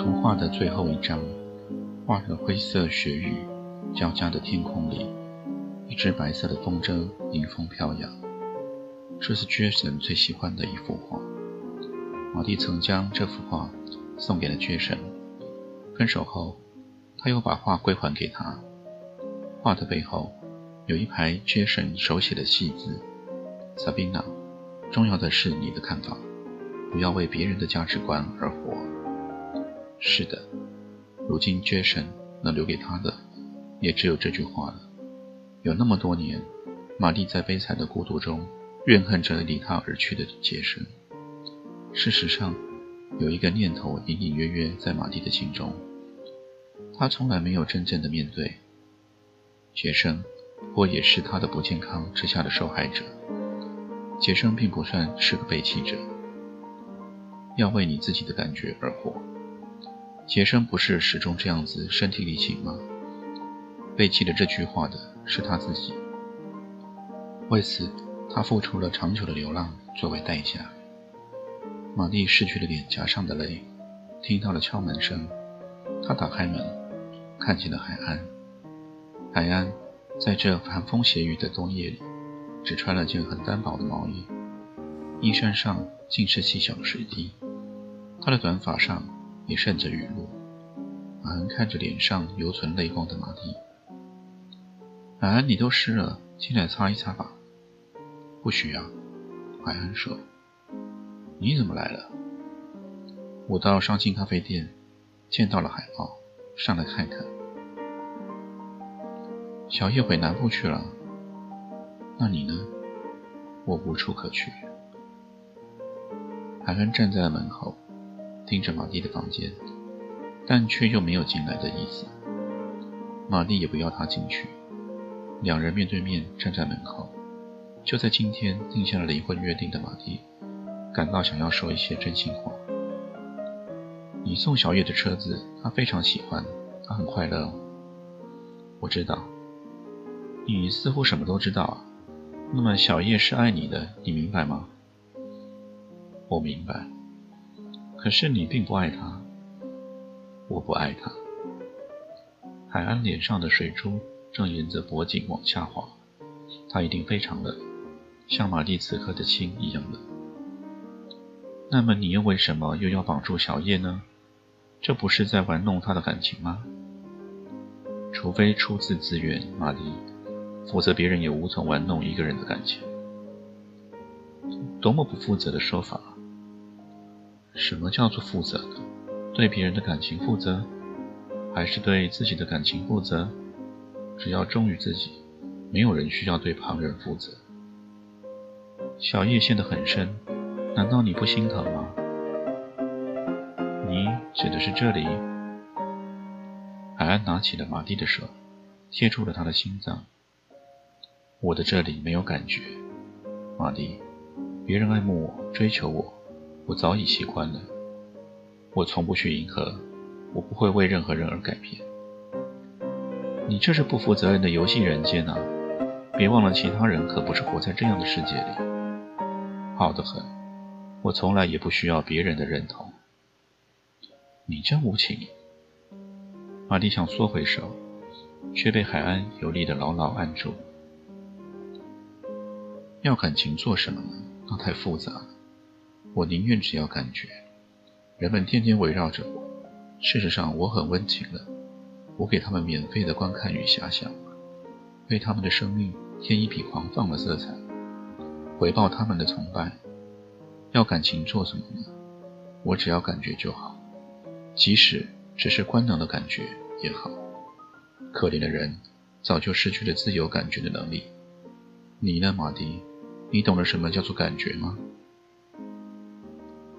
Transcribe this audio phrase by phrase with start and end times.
[0.00, 1.20] 图画的最后一张，
[2.06, 3.34] 画着灰色雪雨
[3.94, 5.06] 交加的天空里，
[5.86, 8.10] 一只白色的风筝迎风飘扬。
[9.20, 11.20] 这是 Jason 最喜欢的一幅画。
[12.34, 13.70] 马蒂曾将这幅画
[14.16, 14.96] 送给了 Jason。
[15.94, 16.56] 分手后，
[17.18, 18.58] 他又把画归还给他。
[19.60, 20.32] 画的背后
[20.86, 22.98] 有一排 Jason 手写的细字
[23.76, 24.24] ：“Sabina，
[24.90, 26.16] 重要的是你的看法，
[26.90, 28.74] 不要为别人的价值观而活。”
[30.02, 30.42] 是的，
[31.28, 32.04] 如今 Jason
[32.42, 33.12] 能留给他的，
[33.80, 34.80] 也只有这句话了。
[35.62, 36.40] 有那么多年，
[36.98, 38.46] 玛丽在悲惨的孤独中
[38.86, 40.86] 怨恨着离他而去的杰森。
[41.92, 42.54] 事实上，
[43.18, 45.70] 有一个念头隐隐约约在玛丽的心中，
[46.98, 48.54] 他从来没有真正的面对
[49.74, 50.24] 杰森，
[50.74, 53.04] 或也是他的不健康之下的受害者。
[54.18, 55.94] 杰森并不算是个背弃者，
[57.58, 59.20] 要为你自己的感觉而活。
[60.30, 62.78] 杰森不是始终这样子身体力行吗？
[63.96, 65.92] 背弃了这句话的是他自己。
[67.48, 67.90] 为此，
[68.32, 70.70] 他付出了长久的流浪作为代价。
[71.96, 73.64] 玛丽拭去了脸颊上的泪，
[74.22, 75.26] 听到了敲门声。
[76.06, 76.64] 她打开门，
[77.40, 78.20] 看见了海安。
[79.34, 79.72] 海安
[80.20, 82.00] 在这寒风斜雨的冬夜里，
[82.62, 84.24] 只穿了件很单薄的毛衣，
[85.20, 87.32] 衣衫上尽是细小的水滴。
[88.22, 89.02] 他的短发上。
[89.50, 90.28] 也渗着雨露。
[91.22, 93.54] 马恩看着脸上犹存泪光的马蒂，
[95.18, 97.32] 海安，你都湿了，进来擦一擦吧。
[98.42, 98.80] 不需要，
[99.64, 100.16] 海安说。
[101.40, 102.10] 你怎么来了？
[103.48, 104.72] 我到上进咖啡店，
[105.28, 106.16] 见到了海报，
[106.56, 107.18] 上来看看。
[109.68, 110.80] 小叶回南部去了。
[112.18, 112.54] 那你呢？
[113.66, 114.50] 我无处可去。
[116.64, 117.76] 海安站在了门口。
[118.50, 119.52] 盯着玛丽的房间，
[120.44, 122.04] 但却又没有进来的意思。
[123.28, 124.48] 玛丽也不要他进去，
[125.40, 127.08] 两人面对面站在门口。
[127.84, 130.18] 就在今天定下了离婚约定的玛丽，
[130.92, 132.50] 感到想要说一些真心话。
[134.24, 136.44] 你送小叶的车子，他非常喜欢，
[136.84, 137.48] 他很快乐。
[138.80, 139.22] 我知道，
[140.44, 141.84] 你似乎什么都知道啊。
[142.52, 144.66] 那么小叶是爱你的，你明白吗？
[146.28, 146.84] 我明白。
[148.02, 149.20] 可是你并不爱他，
[150.48, 151.12] 我不爱他。
[152.66, 154.00] 海安脸上的水珠
[154.32, 155.86] 正沿着脖颈往下滑，
[156.70, 157.54] 他一定非常冷，
[158.26, 160.00] 像玛丽此刻的心一样冷。
[161.70, 164.00] 那么你又为什么又要绑住小叶呢？
[164.80, 166.64] 这不是在玩弄他的感情吗？
[168.14, 169.80] 除非出自自愿，玛丽，
[170.72, 172.80] 否则别人也无从玩弄一个人的感情。
[174.80, 176.00] 多么不负责的说法！
[177.54, 178.60] 什么叫做负责？
[179.34, 180.64] 对别人的感情负责，
[181.54, 183.28] 还是对自己的感情负责？
[184.18, 185.22] 只要忠于自己，
[185.72, 187.32] 没有人需要对旁人负责。
[188.98, 190.14] 小叶陷得很深，
[190.74, 191.88] 难道你不心疼吗？
[193.88, 195.06] 你指的是这里？
[196.96, 198.24] 海安拿起了马蒂的手，
[198.90, 200.04] 接住了他的心脏。
[201.40, 202.62] 我的这里没有感觉，
[203.58, 203.98] 马蒂。
[204.66, 206.14] 别人爱慕我，追求我。
[206.70, 207.60] 我早已习惯了，
[208.74, 209.74] 我从不去迎合，
[210.32, 211.82] 我不会为任何人而改变。
[213.48, 215.36] 你这是不负责任的游戏人间啊！
[216.16, 218.52] 别忘了，其他人可不是活在这样的世界里。
[219.76, 220.22] 好得很，
[221.02, 222.92] 我从来也不需要别人的认同。
[224.46, 225.18] 你真无情。
[226.68, 227.74] 玛丽想缩回手，
[228.54, 230.54] 却被海安有力的牢牢按住。
[233.02, 234.22] 要感情做什么呢？
[234.48, 235.10] 那太复杂。
[236.14, 237.28] 我宁愿只要感觉，
[238.18, 239.40] 人们天天围绕着我。
[240.00, 241.46] 事实上，我很温情的，
[242.16, 244.10] 我给他们免费的观看与遐想，
[245.08, 247.54] 为他们的生命添一笔狂放的色彩，
[248.58, 249.70] 回报他们的崇拜。
[250.72, 251.84] 要感情做什么呢？
[252.64, 253.78] 我只要感觉就好，
[254.54, 256.42] 即使只是官能的感觉
[256.82, 257.10] 也好。
[258.12, 258.76] 可怜的人
[259.22, 261.04] 早就失去了自由感觉的能力。
[262.00, 262.82] 你呢，马蒂？
[263.30, 264.76] 你懂得什么叫做感觉吗？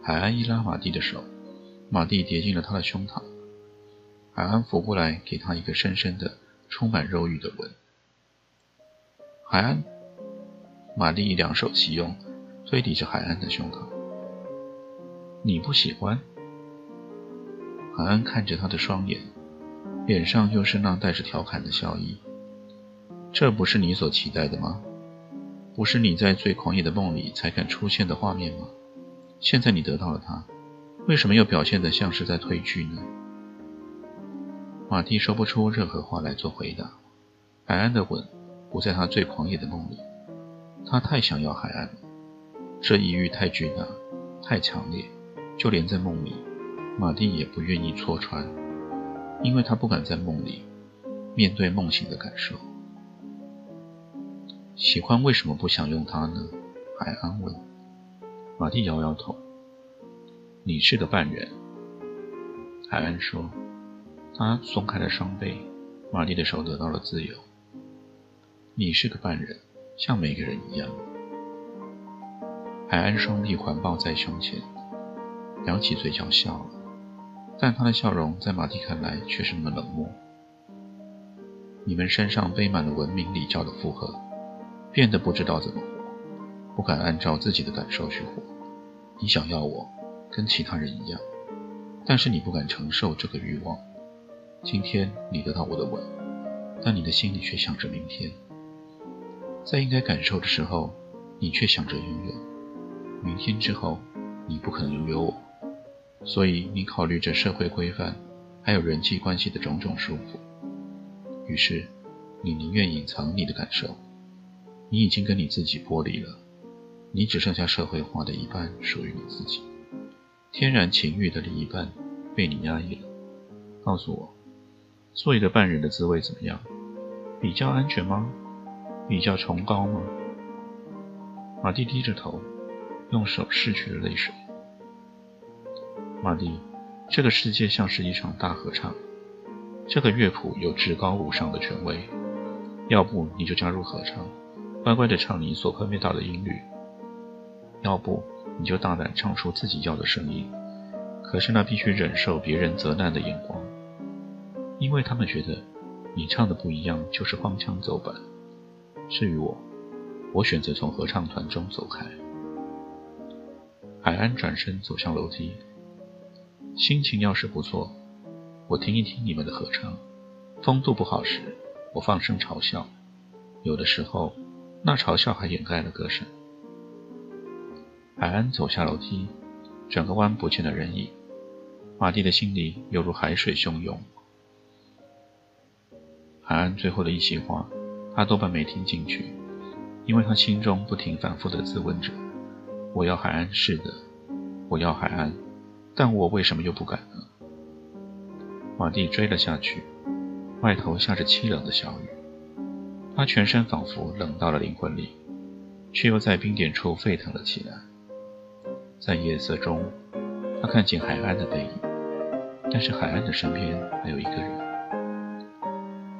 [0.03, 1.23] 海安一拉马蒂的手，
[1.91, 3.21] 马蒂跌进了他的胸膛。
[4.33, 6.37] 海安扶过来，给他一个深深的、
[6.69, 7.69] 充满肉欲的吻。
[9.47, 9.83] 海安，
[10.97, 12.15] 马蒂两手齐用，
[12.65, 13.77] 推抵着海安的胸膛。
[15.43, 16.19] 你不喜欢？
[17.95, 19.21] 海安看着他的双眼，
[20.07, 22.17] 脸上又是那带着调侃的笑意。
[23.31, 24.81] 这不是你所期待的吗？
[25.75, 28.67] 不是你在最狂野的梦里才敢出现的画面吗？
[29.41, 30.45] 现在你得到了他，
[31.07, 33.01] 为什么又表现得像是在推拒呢？
[34.87, 36.91] 马蒂说不出任何话来做回答。
[37.65, 38.23] 海安的吻
[38.69, 39.97] 不在他最狂野的梦里，
[40.85, 41.93] 他太想要海安了。
[42.81, 43.87] 这一欲太巨大，
[44.43, 45.05] 太强烈，
[45.57, 46.35] 就连在梦里，
[46.99, 48.47] 马蒂也不愿意戳穿，
[49.41, 50.63] 因为他不敢在梦里
[51.35, 52.55] 面对梦醒的感受。
[54.75, 56.47] 喜欢为什么不想用它呢？
[56.99, 57.70] 海安问。
[58.61, 59.35] 马蒂摇摇头
[60.63, 61.49] ：“你是个半人。”
[62.91, 63.49] 海恩说。
[64.37, 65.55] 他松开了双臂，
[66.13, 67.33] 马蒂的手得到了自由。
[68.77, 69.57] “你是个半人，
[69.97, 70.87] 像每个人一样。”
[72.87, 74.61] 海安双臂环抱在胸前，
[75.65, 76.65] 扬起嘴角笑了，
[77.57, 80.07] 但他的笑容在马蒂看来却是那么冷漠。
[81.83, 84.13] 你们身上背满了文明礼教的负荷，
[84.91, 88.50] 变得不知道怎么活，不敢按照自己的感受去活。
[89.21, 89.87] 你想要我，
[90.31, 91.21] 跟其他人一样，
[92.07, 93.77] 但是你不敢承受这个欲望。
[94.63, 96.03] 今天你得到我的吻，
[96.83, 98.31] 但你的心里却想着明天。
[99.63, 100.91] 在应该感受的时候，
[101.37, 102.33] 你却想着拥有。
[103.23, 103.99] 明天之后，
[104.47, 105.33] 你不可能拥有我，
[106.25, 108.15] 所以你考虑着社会规范，
[108.63, 110.39] 还有人际关系的种种束缚。
[111.45, 111.87] 于是，
[112.41, 113.95] 你宁愿隐藏你的感受。
[114.89, 116.39] 你已经跟你自己剥离了。
[117.13, 119.61] 你只剩下社会化的一半属于你自己，
[120.53, 121.91] 天然情欲的另一半
[122.33, 123.07] 被你压抑了。
[123.83, 124.33] 告诉我，
[125.13, 126.57] 做一个半人的滋味怎么样？
[127.41, 128.29] 比较安全吗？
[129.09, 130.01] 比较崇高吗？
[131.61, 132.39] 马蒂低着头，
[133.09, 134.33] 用手拭去了泪水。
[136.23, 136.59] 马蒂，
[137.09, 138.95] 这个世界像是一场大合唱，
[139.85, 142.07] 这个乐谱有至高无上的权威。
[142.87, 144.25] 要不你就加入合唱，
[144.81, 146.51] 乖乖的唱你所分辨到的音律。
[147.81, 148.23] 要不
[148.59, 150.49] 你就大胆唱出自己要的声音，
[151.23, 153.59] 可是那必须忍受别人责难的眼光，
[154.79, 155.57] 因为他们觉得
[156.15, 158.13] 你唱的不一样就是荒腔走板。
[159.09, 159.57] 至于我，
[160.33, 162.05] 我选择从合唱团中走开。
[164.01, 165.53] 海安转身走向楼梯，
[166.75, 167.91] 心情要是不错，
[168.67, 169.93] 我听一听你们的合唱；
[170.61, 171.41] 风度不好时，
[171.93, 172.87] 我放声嘲笑。
[173.63, 174.33] 有的时候，
[174.83, 176.27] 那嘲笑还掩盖了歌声。
[178.21, 179.27] 海安走下楼梯，
[179.89, 181.09] 转个弯不见了人影。
[181.97, 183.99] 马蒂的心里犹如海水汹涌。
[186.39, 187.67] 海安最后的一席话，
[188.15, 189.33] 他多半没听进去，
[190.05, 192.11] 因为他心中不停反复地自问着
[192.93, 193.91] ：“我要海安，是的，
[194.69, 195.33] 我要海安，
[195.95, 197.47] 但我为什么又不敢呢？”
[198.77, 199.81] 马蒂追了下去，
[200.61, 202.07] 外头下着凄冷的小雨，
[203.15, 205.09] 他全身仿佛冷到了灵魂里，
[205.91, 207.73] 却又在冰点处沸腾了起来。
[209.01, 209.83] 在夜色中，
[210.61, 211.69] 他看见海安的背影，
[212.71, 214.51] 但是海安的身边还有一个人。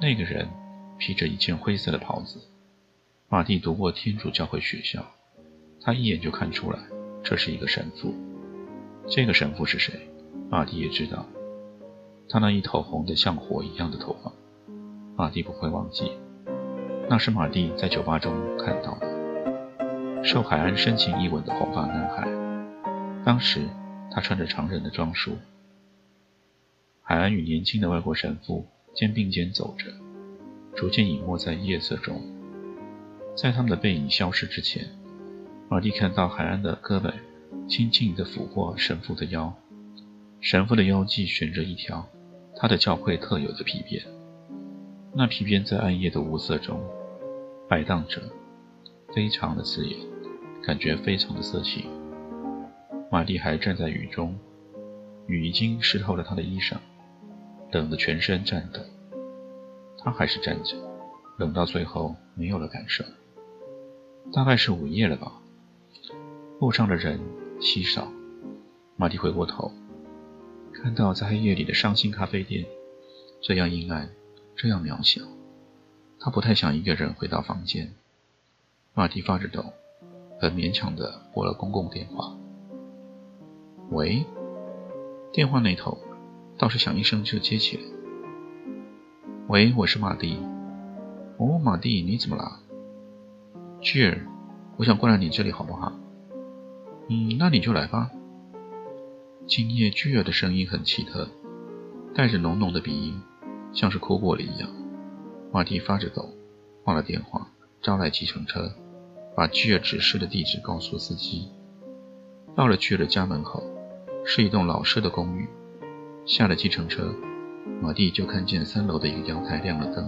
[0.01, 0.50] 那个人
[0.97, 2.39] 披着一件灰色的袍子。
[3.29, 5.05] 马蒂读过天主教会学校，
[5.79, 6.79] 他一眼就看出来
[7.21, 8.15] 这是一个神父。
[9.07, 9.93] 这个神父是谁？
[10.50, 11.23] 马蒂也知道，
[12.27, 14.31] 他那一头红得像火一样的头发，
[15.15, 16.11] 马蒂不会忘记，
[17.07, 22.40] 那是马蒂在酒吧中看到的，受海安深情一吻的红发男孩。
[23.24, 23.68] 当时
[24.10, 25.38] 他穿着常人的装束，
[27.04, 29.86] 海安与年轻的外国神父肩并肩走着，
[30.75, 32.22] 逐渐隐没在夜色中。
[33.36, 34.88] 在他们的背影消失之前，
[35.70, 37.13] 马蒂看到海安的胳膊
[37.68, 39.54] 轻轻地抚过神父的腰，
[40.40, 42.08] 神父的腰际悬着一条
[42.56, 44.04] 他的教会特有的皮鞭，
[45.13, 46.82] 那皮鞭在暗夜的无色中
[47.70, 48.20] 摆荡着，
[49.13, 49.96] 非常的刺眼，
[50.63, 52.00] 感觉非常的色情。
[53.12, 54.39] 马蒂还站在雨中，
[55.27, 56.77] 雨已经湿透了他的衣裳，
[57.74, 58.80] 冷得全身颤抖。
[59.98, 60.77] 他还是站着，
[61.38, 63.03] 冷到最后没有了感受。
[64.32, 65.30] 大概是午夜了吧，
[66.62, 67.20] 路上的人
[67.60, 68.08] 稀少。
[68.96, 69.70] 马蒂回过头，
[70.72, 72.65] 看到在黑夜里的伤心咖啡店，
[73.41, 74.10] 这样阴暗，
[74.56, 75.22] 这样渺小。
[76.18, 77.91] 他不太想一个人回到房间。
[78.94, 79.65] 马蒂发着抖，
[80.39, 82.38] 很勉强地拨了公共电话。
[83.91, 84.25] 喂，
[85.33, 85.98] 电话那头
[86.57, 87.83] 倒是响一声就接起来。
[89.50, 90.39] 喂，我是马蒂。
[91.38, 92.62] 哦，马蒂，你怎么了？
[93.81, 94.25] 巨儿，
[94.77, 95.91] 我想过来你这里好不好？
[97.10, 98.10] 嗯，那你就来吧。
[99.45, 101.27] 今夜巨儿的声音很奇特，
[102.15, 103.21] 带着浓浓的鼻音，
[103.74, 104.69] 像是哭过了一样。
[105.51, 106.29] 马蒂发着抖，
[106.86, 107.45] 挂了电话，
[107.81, 108.71] 招来计程车，
[109.36, 111.50] 把巨儿指示的地址告诉司机。
[112.55, 113.63] 到了巨儿的家门口，
[114.24, 115.48] 是一栋老式的公寓。
[116.25, 117.13] 下了计程车，
[117.82, 120.08] 马蒂就看见三楼的一个阳台亮了灯，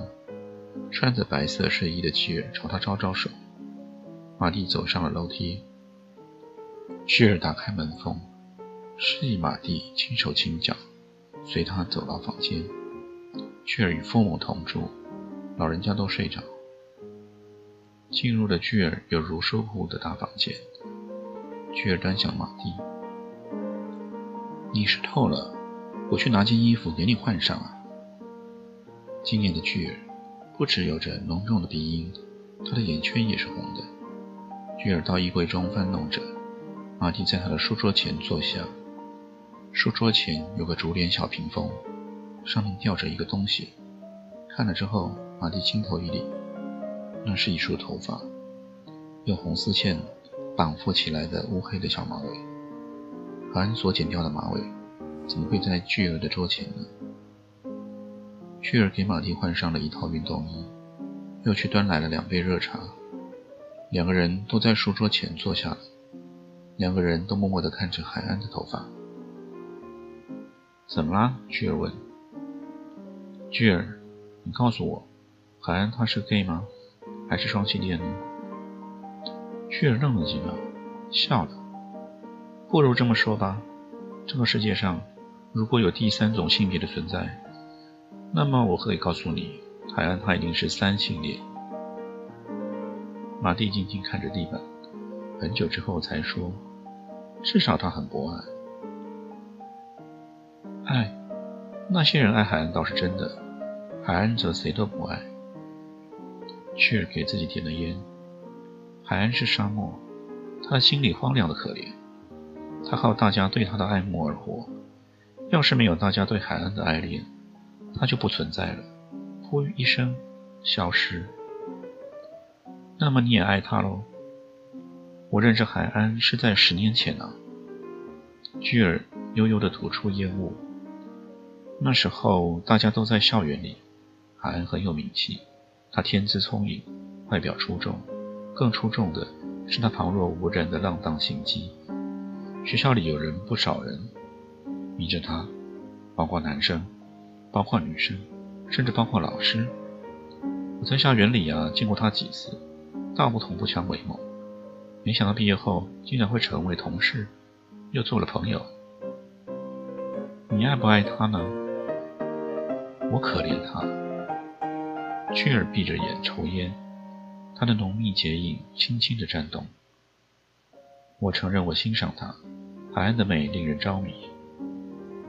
[0.91, 3.29] 穿着白色睡衣的巨尔朝他招招手。
[4.39, 5.63] 马蒂走上了楼梯，
[7.05, 8.19] 巨儿打开门缝，
[8.97, 10.75] 示意马蒂轻手轻脚，
[11.43, 12.63] 随他走到房间。
[13.65, 14.89] 巨儿与父母同住。
[15.55, 16.41] 老人家都睡着，
[18.09, 20.51] 进入了巨儿有如书铺的大房间。
[21.75, 22.73] 巨儿端详马蒂
[24.73, 25.53] ：“你湿透了，
[26.09, 27.77] 我去拿件衣服给你换上啊。”
[29.23, 29.95] 今年的巨儿
[30.57, 32.11] 不只有着浓重的鼻音，
[32.65, 33.83] 他的眼圈也是红的。
[34.77, 36.21] 巨儿到衣柜中翻弄着，
[36.99, 38.65] 马蒂在他的书桌前坐下。
[39.71, 41.69] 书桌前有个竹帘小屏风，
[42.43, 43.69] 上面吊着一个东西，
[44.49, 45.15] 看了之后。
[45.41, 46.23] 马蒂轻头一凛，
[47.25, 48.21] 那是一束头发，
[49.25, 49.99] 用红丝线
[50.55, 52.52] 绑缚起来的乌黑的小马尾。
[53.53, 54.59] 海恩所剪掉的马尾，
[55.27, 57.71] 怎么会在巨儿的桌前呢？
[58.61, 60.65] 巨儿给马蒂换上了一套运动衣，
[61.43, 62.79] 又去端来了两杯热茶。
[63.91, 65.77] 两个人都在书桌前坐下了，
[66.77, 68.83] 两个人都默默地看着海安的头发。
[70.87, 71.35] 怎么啦？
[71.47, 71.93] 巨儿问。
[73.51, 73.99] 巨儿，
[74.41, 75.07] 你告诉我。
[75.61, 76.63] 海安他是 gay 吗？
[77.29, 78.05] 还是双性恋呢？
[79.69, 80.55] 巨儿愣了几秒，
[81.11, 81.62] 笑了。
[82.73, 83.61] 不如这么说吧，
[84.25, 84.99] 这个世界上
[85.51, 87.39] 如果有第三种性别的存在，
[88.31, 89.61] 那么我可以告诉你，
[89.95, 91.39] 海安他一定是三性恋。
[93.39, 94.59] 马蒂静静看着地板，
[95.39, 96.51] 很久之后才说
[97.45, 98.43] ：“至少他很博爱。
[100.85, 101.15] 爱，
[101.87, 103.37] 那些人爱海安倒是真的，
[104.03, 105.21] 海安则谁都不爱。”
[106.75, 107.95] 却给自己点了烟。
[109.03, 109.93] 海岸是沙漠，
[110.63, 111.89] 他的心里荒凉的可怜。
[112.89, 114.67] 他靠大家对他的爱慕而活。
[115.49, 117.23] 要是没有大家对海岸的爱恋，
[117.95, 118.83] 他就不存在了，
[119.43, 120.15] 呼一声
[120.63, 121.25] 消失。
[122.99, 124.01] 那么你也爱他喽？
[125.29, 127.33] 我认识海安是在十年前啊。
[128.59, 129.01] 巨儿
[129.33, 130.53] 悠悠地吐出烟雾。
[131.79, 133.77] 那时候大家都在校园里，
[134.37, 135.39] 海安很有名气。
[135.91, 136.81] 他天资聪颖，
[137.29, 137.99] 外表出众，
[138.55, 139.27] 更出众的
[139.67, 141.71] 是他旁若无人的浪荡行迹。
[142.65, 143.99] 学校里有人不少人
[144.97, 145.45] 迷着他，
[146.15, 146.81] 包括男生，
[147.51, 148.17] 包括女生，
[148.69, 149.67] 甚至包括老师。
[150.79, 152.57] 我在校园里啊见过他几次，
[153.15, 154.17] 道不同不相为谋。
[155.03, 157.27] 没想到毕业后竟然会成为同事，
[157.91, 158.65] 又做了朋友。
[160.49, 161.39] 你爱不爱他呢？
[163.11, 163.81] 我可怜他。
[165.33, 166.73] 雀儿闭着眼抽烟，
[167.57, 169.67] 他的浓密睫影轻轻地颤动。
[171.19, 172.35] 我承认，我欣赏他，
[172.95, 174.13] 海岸的美令人着迷，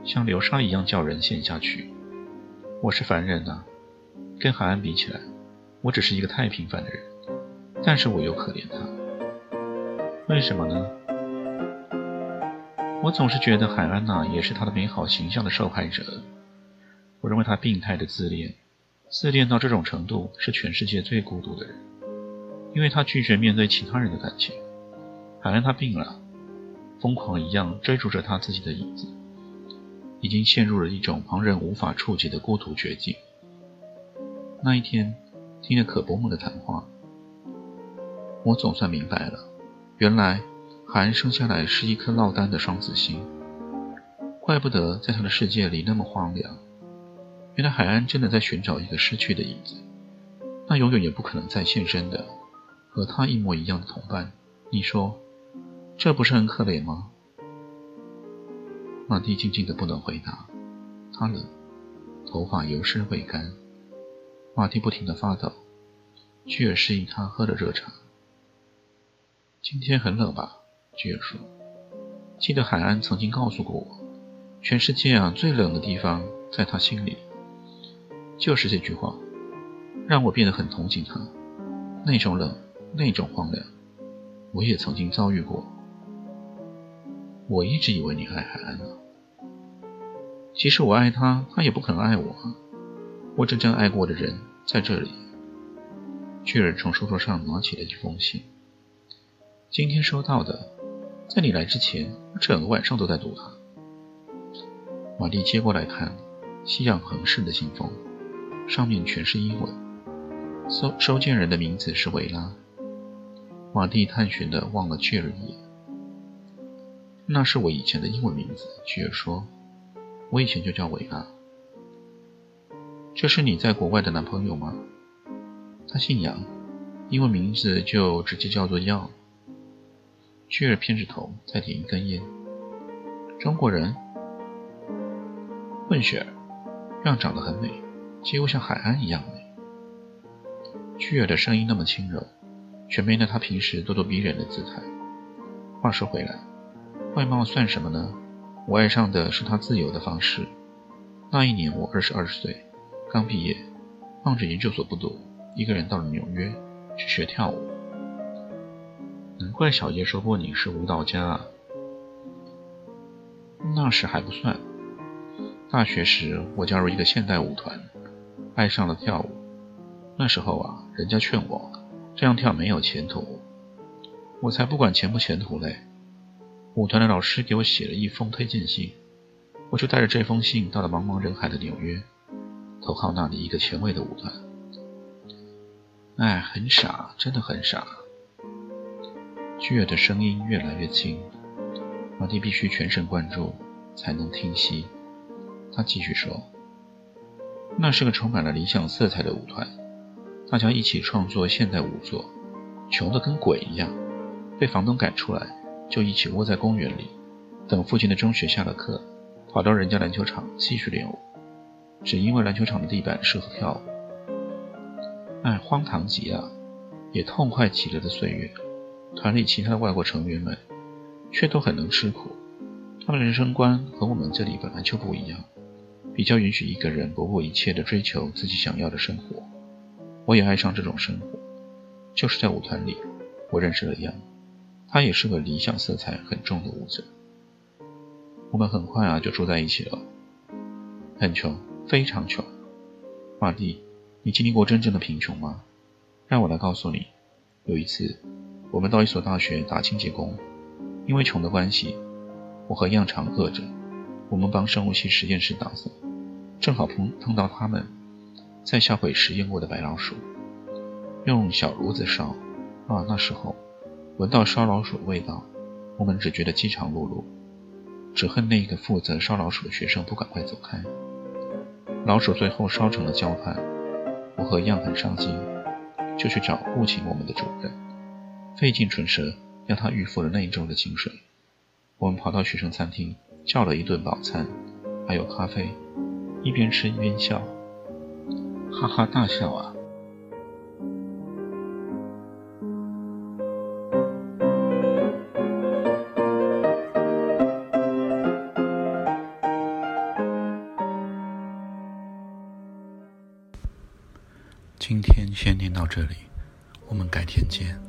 [0.03, 1.89] 像流沙一样叫人陷下去。
[2.79, 3.65] 我是凡人啊，
[4.39, 5.19] 跟海岸比起来，
[5.81, 6.99] 我只是一个太平凡的人。
[7.83, 8.77] 但是我又可怜他，
[10.29, 10.87] 为什么呢？
[13.01, 16.03] 我总是觉得海安娜也是他的美好形象的受害者。
[17.19, 18.53] 我认为他病态的自恋。
[19.09, 21.75] 自恋到这种程度，是全世界最孤独的人，
[22.75, 24.53] 因为他拒绝面对其他人的感情。
[25.41, 26.19] 海安他病了，
[26.99, 29.07] 疯狂一样追逐着他自己的影子，
[30.21, 33.15] 已经陷入了一种旁人无法触及的孤独绝境。
[34.63, 35.15] 那一天，
[35.61, 36.87] 听了可伯母的谈话，
[38.43, 39.39] 我总算明白了，
[39.97, 40.41] 原来
[40.87, 43.19] 海恩生下来是一颗落单的双子星，
[44.41, 46.57] 怪不得在他的世界里那么荒凉。
[47.55, 49.75] 原来海安真的在寻找一个失去的影子，
[50.67, 52.25] 那永远也不可能再现身的
[52.89, 54.31] 和他一模一样的同伴。
[54.71, 55.17] 你说，
[55.97, 57.09] 这不是很可怜吗？
[59.07, 60.45] 马蒂静静的不能回答，
[61.13, 61.43] 他冷，
[62.27, 63.53] 头发油湿未干。
[64.55, 65.51] 马蒂不停的发抖，
[66.45, 67.91] 巨儿示意他喝了热茶。
[69.61, 70.57] 今天很冷吧？
[70.95, 71.39] 巨儿说。
[72.37, 73.87] 记得海安曾经告诉过我，
[74.61, 76.21] 全世界啊最冷的地方
[76.51, 77.17] 在他心里。
[78.37, 79.15] 就是这句话，
[80.07, 81.19] 让我变得很同情他。
[82.05, 82.53] 那种冷，
[82.93, 83.65] 那种荒凉，
[84.51, 85.65] 我也曾经遭遇过。
[87.47, 88.85] 我一直以为你爱海安呢。
[90.53, 92.35] 其实我爱他，他也不肯爱我。
[93.35, 95.11] 我真正爱过的人在这里。
[96.43, 98.41] 巨人从书桌上拿起了一封信，
[99.69, 100.71] 今天收到的。
[101.27, 103.51] 在你来之前，我整个晚上都在读它。
[105.19, 106.15] 玛丽接过来看，
[106.63, 107.89] 夕阳横式的信封，
[108.67, 109.73] 上面全是英文。
[110.69, 112.53] 收收件人的名字是维拉。
[113.73, 115.64] 玛丽探寻的望了巨儿一眼。
[117.27, 119.45] 那是我以前的英文名字，巨儿说。
[120.31, 121.25] 我以前就叫维拉。
[123.13, 124.75] 这是你在国外的男朋友吗？
[125.87, 126.43] 他姓杨，
[127.09, 129.09] 英文名字就直接叫做耀。
[130.47, 132.21] 巨儿偏着头，再点一根烟。
[133.39, 133.95] 中国人，
[135.87, 136.27] 混血儿，
[137.05, 137.71] 样长得很美，
[138.21, 139.45] 几乎像海安一样美。
[140.97, 142.25] 巨儿的声音那么轻柔，
[142.89, 144.81] 却没了他平时咄咄逼人的姿态。
[145.81, 146.39] 话说回来，
[147.15, 148.13] 外貌算什么呢？
[148.67, 150.45] 我爱上的是他自由的方式。
[151.31, 152.65] 那一年我二十二岁，
[153.09, 153.55] 刚毕业，
[154.21, 155.17] 放着研究所不读，
[155.55, 156.51] 一个人到了纽约
[156.97, 157.69] 去学跳舞。
[159.39, 161.45] 难怪小叶说过你是舞蹈家啊。
[163.73, 164.57] 那时还不算。
[165.71, 167.79] 大学时我加入一个现代舞团，
[168.55, 169.29] 爱上了跳舞。
[170.17, 171.71] 那时候啊，人家劝我
[172.13, 173.39] 这样跳没有前途，
[174.41, 175.77] 我才不管前不前途嘞。
[176.75, 178.91] 舞团的老师给我写了一封推荐信，
[179.69, 182.03] 我就带着这封信到了茫茫人海的纽约，
[182.81, 184.33] 投靠那里一个前卫的舞团。
[186.17, 187.87] 哎，很傻，真的很傻。
[189.57, 191.17] 巨儿的声音越来越轻，
[192.19, 193.55] 马蒂必须全神贯注
[193.95, 194.85] 才能听悉。
[195.73, 196.43] 他继续说
[197.79, 199.65] ：“那是个充满了理想色彩的舞团，
[200.51, 202.25] 大家一起创作现代舞作，
[202.91, 203.89] 穷得跟鬼一样。
[204.59, 205.47] 被房东赶出来，
[205.89, 207.09] 就一起窝在公园里，
[207.67, 209.01] 等附近的中学下了课，
[209.51, 211.17] 跑到人家篮球场继续练舞。
[212.03, 213.81] 只因为篮球场的地板适合跳舞。
[215.43, 216.51] 哎，荒唐极了，
[217.11, 218.51] 也痛快极了的岁月。”
[219.15, 220.57] 团里其他的外国成员们
[221.31, 222.31] 却都很能吃苦，
[223.05, 225.39] 他们人生观和我们这里本来就不一样，
[226.13, 229.41] 比较允许一个人不顾一切的追求自己想要的生活。
[230.25, 231.27] 我也爱上这种生活，
[232.13, 232.97] 就是在舞团里，
[233.51, 234.13] 我认识了杨，
[234.87, 237.03] 他也是个理想色彩很重的舞者。
[238.51, 239.99] 我们很快啊就住在一起了，
[241.19, 242.43] 很穷，非常穷。
[243.39, 243.83] 马蒂，
[244.23, 245.63] 你经历过真正的贫穷吗？
[246.27, 247.07] 让我来告诉你，
[247.65, 248.19] 有一次。
[248.71, 250.37] 我们到一所大学打清洁工，
[251.05, 251.95] 因为穷的关系，
[252.67, 253.61] 我和样常饿着。
[254.29, 255.91] 我们帮生物系实验室打扫，
[256.59, 257.85] 正好碰碰到他们
[258.63, 260.15] 在销毁实验过的白老鼠，
[261.25, 262.35] 用小炉子烧。
[262.87, 263.55] 啊，那时候
[264.17, 265.43] 闻到烧老鼠的味道，
[265.97, 267.21] 我们只觉得饥肠辘辘，
[268.13, 270.81] 只恨那个负责烧老鼠的学生不赶快走开。
[272.05, 273.61] 老鼠最后烧成了焦炭，
[274.37, 275.37] 我和样很伤心，
[276.17, 277.69] 就去找雇请我们的主任。
[278.57, 279.33] 费尽唇舌，
[279.67, 281.11] 让他预付了那一周的薪水。
[281.97, 284.47] 我们跑到学生餐厅，叫了一顿饱餐，
[285.05, 285.67] 还有咖啡，
[286.41, 287.41] 一边吃一边笑，
[288.71, 289.74] 哈哈大笑啊！
[305.87, 306.15] 这里，
[306.87, 307.84] 我们改天见。